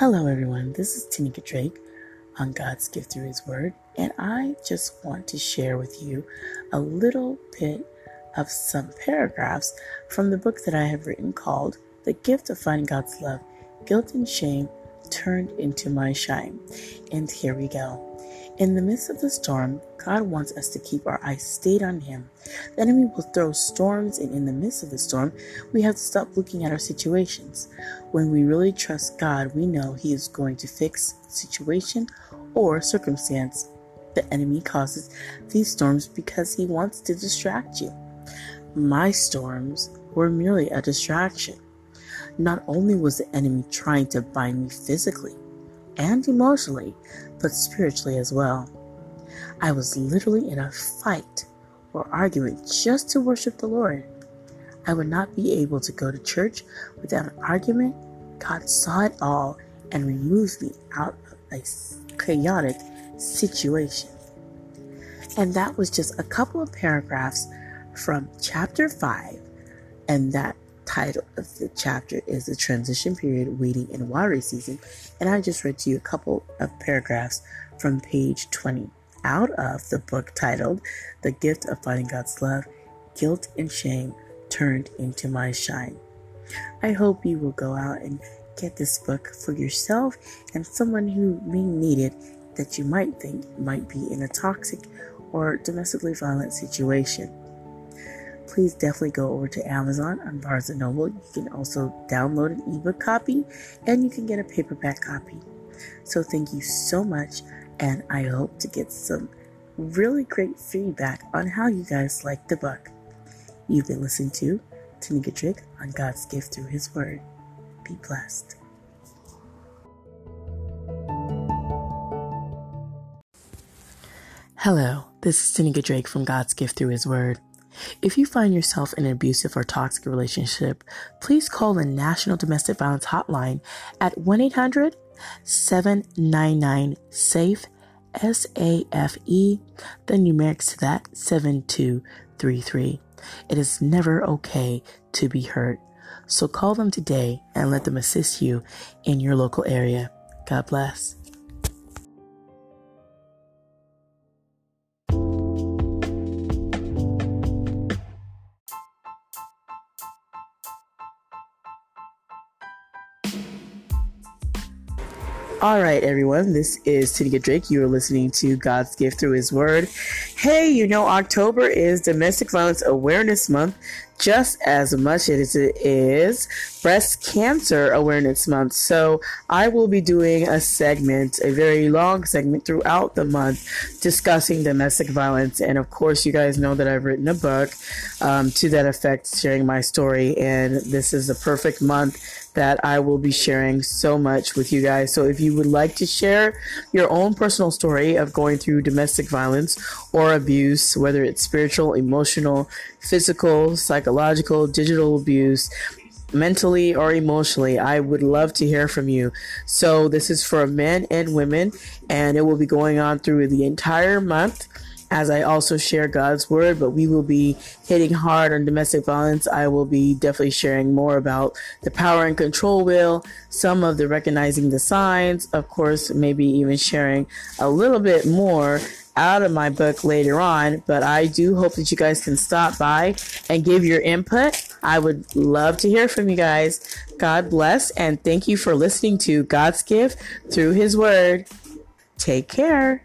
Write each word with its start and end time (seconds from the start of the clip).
Hello, 0.00 0.26
everyone. 0.28 0.72
This 0.72 0.96
is 0.96 1.04
Tanika 1.04 1.44
Drake 1.44 1.76
on 2.38 2.52
God's 2.52 2.88
Gift 2.88 3.12
Through 3.12 3.26
His 3.26 3.46
Word, 3.46 3.74
and 3.98 4.14
I 4.18 4.56
just 4.66 4.94
want 5.04 5.28
to 5.28 5.36
share 5.36 5.76
with 5.76 6.02
you 6.02 6.24
a 6.72 6.80
little 6.80 7.38
bit 7.60 7.86
of 8.34 8.48
some 8.48 8.88
paragraphs 9.04 9.78
from 10.08 10.30
the 10.30 10.38
book 10.38 10.64
that 10.64 10.74
I 10.74 10.84
have 10.84 11.06
written 11.06 11.34
called 11.34 11.76
The 12.04 12.14
Gift 12.14 12.48
of 12.48 12.58
Finding 12.58 12.86
God's 12.86 13.20
Love 13.20 13.40
Guilt 13.84 14.14
and 14.14 14.26
Shame 14.26 14.70
Turned 15.10 15.50
into 15.60 15.90
My 15.90 16.14
Shine. 16.14 16.58
And 17.12 17.30
here 17.30 17.54
we 17.54 17.68
go. 17.68 18.09
In 18.58 18.74
the 18.74 18.82
midst 18.82 19.10
of 19.10 19.20
the 19.20 19.30
storm, 19.30 19.80
God 20.04 20.22
wants 20.22 20.56
us 20.56 20.68
to 20.70 20.78
keep 20.78 21.06
our 21.06 21.20
eyes 21.24 21.42
stayed 21.42 21.82
on 21.82 22.00
Him. 22.00 22.28
The 22.76 22.82
enemy 22.82 23.06
will 23.06 23.22
throw 23.34 23.52
storms, 23.52 24.18
and 24.18 24.34
in 24.34 24.44
the 24.44 24.52
midst 24.52 24.82
of 24.82 24.90
the 24.90 24.98
storm, 24.98 25.32
we 25.72 25.82
have 25.82 25.94
to 25.94 26.00
stop 26.00 26.36
looking 26.36 26.64
at 26.64 26.72
our 26.72 26.78
situations. 26.78 27.68
When 28.12 28.30
we 28.30 28.42
really 28.42 28.72
trust 28.72 29.18
God, 29.18 29.54
we 29.54 29.66
know 29.66 29.94
He 29.94 30.12
is 30.12 30.28
going 30.28 30.56
to 30.56 30.68
fix 30.68 31.14
situation 31.28 32.06
or 32.54 32.80
circumstance. 32.80 33.68
The 34.14 34.32
enemy 34.32 34.60
causes 34.60 35.10
these 35.48 35.70
storms 35.70 36.08
because 36.08 36.54
he 36.54 36.66
wants 36.66 37.00
to 37.02 37.14
distract 37.14 37.80
you. 37.80 37.92
My 38.74 39.10
storms 39.10 39.90
were 40.14 40.30
merely 40.30 40.68
a 40.70 40.82
distraction. 40.82 41.58
Not 42.38 42.62
only 42.66 42.96
was 42.96 43.18
the 43.18 43.36
enemy 43.36 43.64
trying 43.70 44.06
to 44.08 44.22
bind 44.22 44.62
me 44.62 44.68
physically, 44.68 45.34
and 45.96 46.26
emotionally, 46.28 46.94
but 47.40 47.52
spiritually 47.52 48.18
as 48.18 48.32
well. 48.32 48.68
I 49.60 49.72
was 49.72 49.96
literally 49.96 50.50
in 50.50 50.58
a 50.58 50.70
fight 50.70 51.44
or 51.92 52.08
argument 52.12 52.70
just 52.70 53.10
to 53.10 53.20
worship 53.20 53.58
the 53.58 53.66
Lord. 53.66 54.04
I 54.86 54.94
would 54.94 55.08
not 55.08 55.34
be 55.36 55.52
able 55.52 55.80
to 55.80 55.92
go 55.92 56.10
to 56.10 56.18
church 56.18 56.64
without 57.00 57.26
an 57.26 57.38
argument. 57.42 57.94
God 58.38 58.68
saw 58.68 59.02
it 59.02 59.14
all 59.20 59.58
and 59.92 60.06
removed 60.06 60.62
me 60.62 60.70
out 60.96 61.14
of 61.30 61.38
a 61.52 61.62
chaotic 62.16 62.76
situation. 63.18 64.08
And 65.36 65.52
that 65.54 65.76
was 65.76 65.90
just 65.90 66.18
a 66.18 66.22
couple 66.22 66.62
of 66.62 66.72
paragraphs 66.72 67.46
from 67.94 68.28
chapter 68.40 68.88
5, 68.88 69.38
and 70.08 70.32
that 70.32 70.56
title 70.90 71.22
of 71.36 71.46
the 71.58 71.70
chapter 71.76 72.20
is 72.26 72.46
The 72.46 72.56
Transition 72.56 73.14
Period 73.14 73.60
Waiting 73.60 73.88
in 73.90 74.08
Watery 74.08 74.40
Season. 74.40 74.80
And 75.20 75.28
I 75.28 75.40
just 75.40 75.62
read 75.62 75.78
to 75.78 75.90
you 75.90 75.96
a 75.96 76.00
couple 76.00 76.44
of 76.58 76.76
paragraphs 76.80 77.42
from 77.78 78.00
page 78.00 78.50
20 78.50 78.90
out 79.22 79.50
of 79.52 79.88
the 79.90 80.00
book 80.00 80.32
titled 80.34 80.80
The 81.22 81.30
Gift 81.30 81.66
of 81.66 81.80
Finding 81.84 82.08
God's 82.08 82.42
Love 82.42 82.64
Guilt 83.16 83.48
and 83.56 83.70
Shame 83.70 84.12
Turned 84.48 84.90
into 84.98 85.28
My 85.28 85.52
Shine. 85.52 85.96
I 86.82 86.90
hope 86.90 87.24
you 87.24 87.38
will 87.38 87.52
go 87.52 87.74
out 87.76 88.00
and 88.00 88.18
get 88.60 88.76
this 88.76 88.98
book 88.98 89.32
for 89.32 89.52
yourself 89.52 90.16
and 90.54 90.66
someone 90.66 91.06
who 91.06 91.40
may 91.44 91.62
need 91.62 92.00
it 92.00 92.14
that 92.56 92.78
you 92.78 92.84
might 92.84 93.20
think 93.20 93.46
might 93.60 93.88
be 93.88 94.12
in 94.12 94.22
a 94.22 94.28
toxic 94.28 94.80
or 95.30 95.56
domestically 95.58 96.14
violent 96.14 96.52
situation 96.52 97.32
please 98.50 98.74
definitely 98.74 99.12
go 99.12 99.32
over 99.32 99.46
to 99.46 99.70
Amazon 99.70 100.20
on 100.20 100.38
Barnes 100.38 100.70
& 100.70 100.76
Noble. 100.76 101.08
You 101.08 101.20
can 101.32 101.48
also 101.48 101.94
download 102.10 102.52
an 102.66 102.74
ebook 102.74 102.98
copy 102.98 103.44
and 103.86 104.02
you 104.02 104.10
can 104.10 104.26
get 104.26 104.38
a 104.38 104.44
paperback 104.44 105.00
copy. 105.00 105.36
So 106.04 106.22
thank 106.22 106.52
you 106.52 106.60
so 106.60 107.04
much 107.04 107.42
and 107.78 108.02
I 108.10 108.24
hope 108.24 108.58
to 108.58 108.68
get 108.68 108.90
some 108.90 109.28
really 109.78 110.24
great 110.24 110.58
feedback 110.58 111.22
on 111.32 111.46
how 111.46 111.68
you 111.68 111.84
guys 111.84 112.24
like 112.24 112.48
the 112.48 112.56
book. 112.56 112.88
You've 113.68 113.86
been 113.86 114.02
listening 114.02 114.30
to 114.32 114.60
Tanika 115.00 115.32
Drake 115.32 115.62
on 115.80 115.92
God's 115.92 116.26
gift 116.26 116.54
through 116.54 116.66
His 116.66 116.92
Word. 116.94 117.20
Be 117.84 117.94
blessed. 118.06 118.56
Hello, 124.56 125.04
this 125.22 125.40
is 125.42 125.56
Tanika 125.56 125.82
Drake 125.82 126.06
from 126.06 126.24
God's 126.24 126.52
Gift 126.52 126.76
Through 126.76 126.88
His 126.88 127.06
Word. 127.06 127.38
If 128.02 128.18
you 128.18 128.26
find 128.26 128.54
yourself 128.54 128.92
in 128.94 129.06
an 129.06 129.12
abusive 129.12 129.56
or 129.56 129.64
toxic 129.64 130.06
relationship, 130.06 130.84
please 131.20 131.48
call 131.48 131.74
the 131.74 131.84
National 131.84 132.36
Domestic 132.36 132.78
Violence 132.78 133.06
Hotline 133.06 133.60
at 134.00 134.18
1 134.18 134.40
800 134.40 134.96
799 135.42 136.96
SAFE, 137.10 137.66
S 138.14 138.46
A 138.56 138.84
F 138.92 139.16
E, 139.26 139.58
the 140.06 140.14
numerics 140.14 140.70
to 140.70 140.78
that 140.78 141.08
7233. 141.16 143.00
It 143.48 143.58
is 143.58 143.80
never 143.80 144.24
okay 144.24 144.82
to 145.12 145.28
be 145.28 145.42
hurt. 145.42 145.78
So 146.26 146.48
call 146.48 146.74
them 146.74 146.90
today 146.90 147.42
and 147.54 147.70
let 147.70 147.84
them 147.84 147.96
assist 147.96 148.40
you 148.40 148.62
in 149.04 149.20
your 149.20 149.36
local 149.36 149.64
area. 149.66 150.10
God 150.48 150.66
bless. 150.66 151.19
All 165.62 165.82
right, 165.82 166.02
everyone, 166.02 166.54
this 166.54 166.78
is 166.86 167.12
Tanika 167.12 167.42
Drake. 167.42 167.68
You 167.68 167.82
are 167.84 167.86
listening 167.86 168.30
to 168.30 168.56
God's 168.56 168.96
Gift 168.96 169.20
Through 169.20 169.32
His 169.32 169.52
Word. 169.52 169.90
Hey, 170.34 170.70
you 170.70 170.86
know, 170.86 171.06
October 171.06 171.68
is 171.68 172.00
Domestic 172.00 172.50
Violence 172.50 172.82
Awareness 172.82 173.50
Month 173.50 173.76
just 174.20 174.60
as 174.64 174.94
much 174.96 175.28
as 175.28 175.56
it 175.56 175.76
is 175.78 176.46
Breast 176.82 177.24
Cancer 177.24 177.90
Awareness 177.90 178.46
Month. 178.46 178.74
So 178.74 179.20
I 179.48 179.68
will 179.68 179.88
be 179.88 180.00
doing 180.00 180.48
a 180.48 180.60
segment, 180.60 181.40
a 181.42 181.50
very 181.50 181.88
long 181.88 182.24
segment 182.24 182.64
throughout 182.64 183.14
the 183.14 183.24
month 183.24 184.00
discussing 184.00 184.62
domestic 184.62 185.08
violence. 185.08 185.60
And 185.60 185.78
of 185.78 185.90
course, 185.90 186.26
you 186.26 186.32
guys 186.32 186.58
know 186.58 186.74
that 186.74 186.86
I've 186.86 187.04
written 187.04 187.28
a 187.28 187.34
book 187.34 187.70
um, 188.20 188.50
to 188.52 188.68
that 188.70 188.86
effect, 188.86 189.34
sharing 189.36 189.66
my 189.66 189.80
story. 189.80 190.36
And 190.36 190.76
this 190.76 191.12
is 191.12 191.26
the 191.26 191.34
perfect 191.34 191.82
month 191.82 192.39
that 192.54 192.84
I 192.84 192.98
will 192.98 193.18
be 193.18 193.30
sharing 193.30 193.82
so 193.82 194.18
much 194.18 194.54
with 194.54 194.72
you 194.72 194.82
guys. 194.82 195.12
So 195.12 195.24
if 195.24 195.40
you 195.40 195.54
would 195.56 195.66
like 195.66 195.96
to 195.96 196.06
share 196.06 196.60
your 196.92 197.10
own 197.10 197.34
personal 197.34 197.70
story 197.70 198.16
of 198.16 198.32
going 198.32 198.58
through 198.58 198.82
domestic 198.82 199.28
violence 199.28 199.78
or 200.12 200.34
abuse, 200.34 200.96
whether 200.96 201.22
it's 201.24 201.42
spiritual, 201.42 201.94
emotional, 201.94 202.68
physical, 203.00 203.76
psychological, 203.76 204.66
digital 204.66 205.16
abuse, 205.16 205.70
mentally 206.32 206.94
or 206.94 207.12
emotionally, 207.12 207.78
I 207.78 208.00
would 208.00 208.22
love 208.22 208.52
to 208.54 208.66
hear 208.66 208.88
from 208.88 209.08
you. 209.08 209.32
So 209.66 210.08
this 210.08 210.30
is 210.30 210.44
for 210.44 210.66
men 210.66 211.06
and 211.10 211.34
women, 211.34 211.72
and 212.08 212.36
it 212.36 212.42
will 212.42 212.56
be 212.56 212.66
going 212.66 212.98
on 212.98 213.18
through 213.18 213.48
the 213.48 213.64
entire 213.64 214.20
month 214.20 214.68
as 215.10 215.30
I 215.30 215.42
also 215.42 215.76
share 215.76 216.06
God's 216.08 216.48
word, 216.48 216.78
but 216.78 216.90
we 216.90 217.06
will 217.06 217.22
be 217.22 217.56
hitting 217.86 218.12
hard 218.12 218.52
on 218.52 218.64
domestic 218.64 219.04
violence. 219.04 219.48
I 219.48 219.68
will 219.68 219.84
be 219.84 220.14
definitely 220.14 220.50
sharing 220.50 220.94
more 220.94 221.16
about 221.16 221.56
the 221.82 221.90
power 221.90 222.26
and 222.26 222.36
control 222.36 222.84
wheel, 222.84 223.24
some 223.48 223.82
of 223.82 223.96
the 223.96 224.06
recognizing 224.06 224.70
the 224.70 224.78
signs, 224.78 225.46
of 225.52 225.68
course, 225.68 226.10
maybe 226.10 226.46
even 226.46 226.76
sharing 226.76 227.26
a 227.58 227.68
little 227.68 228.00
bit 228.00 228.26
more 228.26 228.80
out 229.16 229.42
of 229.42 229.52
my 229.52 229.68
book 229.68 230.04
later 230.04 230.40
on, 230.40 230.82
but 230.86 231.02
I 231.02 231.26
do 231.26 231.56
hope 231.56 231.74
that 231.74 231.90
you 231.90 231.96
guys 231.96 232.24
can 232.24 232.36
stop 232.36 232.78
by 232.78 233.16
and 233.48 233.64
give 233.64 233.84
your 233.84 234.00
input. 234.00 234.66
I 234.82 234.98
would 234.98 235.34
love 235.36 235.76
to 235.78 235.88
hear 235.88 236.08
from 236.08 236.28
you 236.28 236.36
guys. 236.36 236.96
God 237.18 237.50
bless 237.50 237.90
and 237.92 238.22
thank 238.22 238.48
you 238.48 238.56
for 238.56 238.74
listening 238.74 239.18
to 239.18 239.42
God's 239.44 239.82
gift 239.82 240.22
through 240.50 240.72
His 240.72 240.96
Word. 240.96 241.46
Take 242.16 242.48
care. 242.48 243.04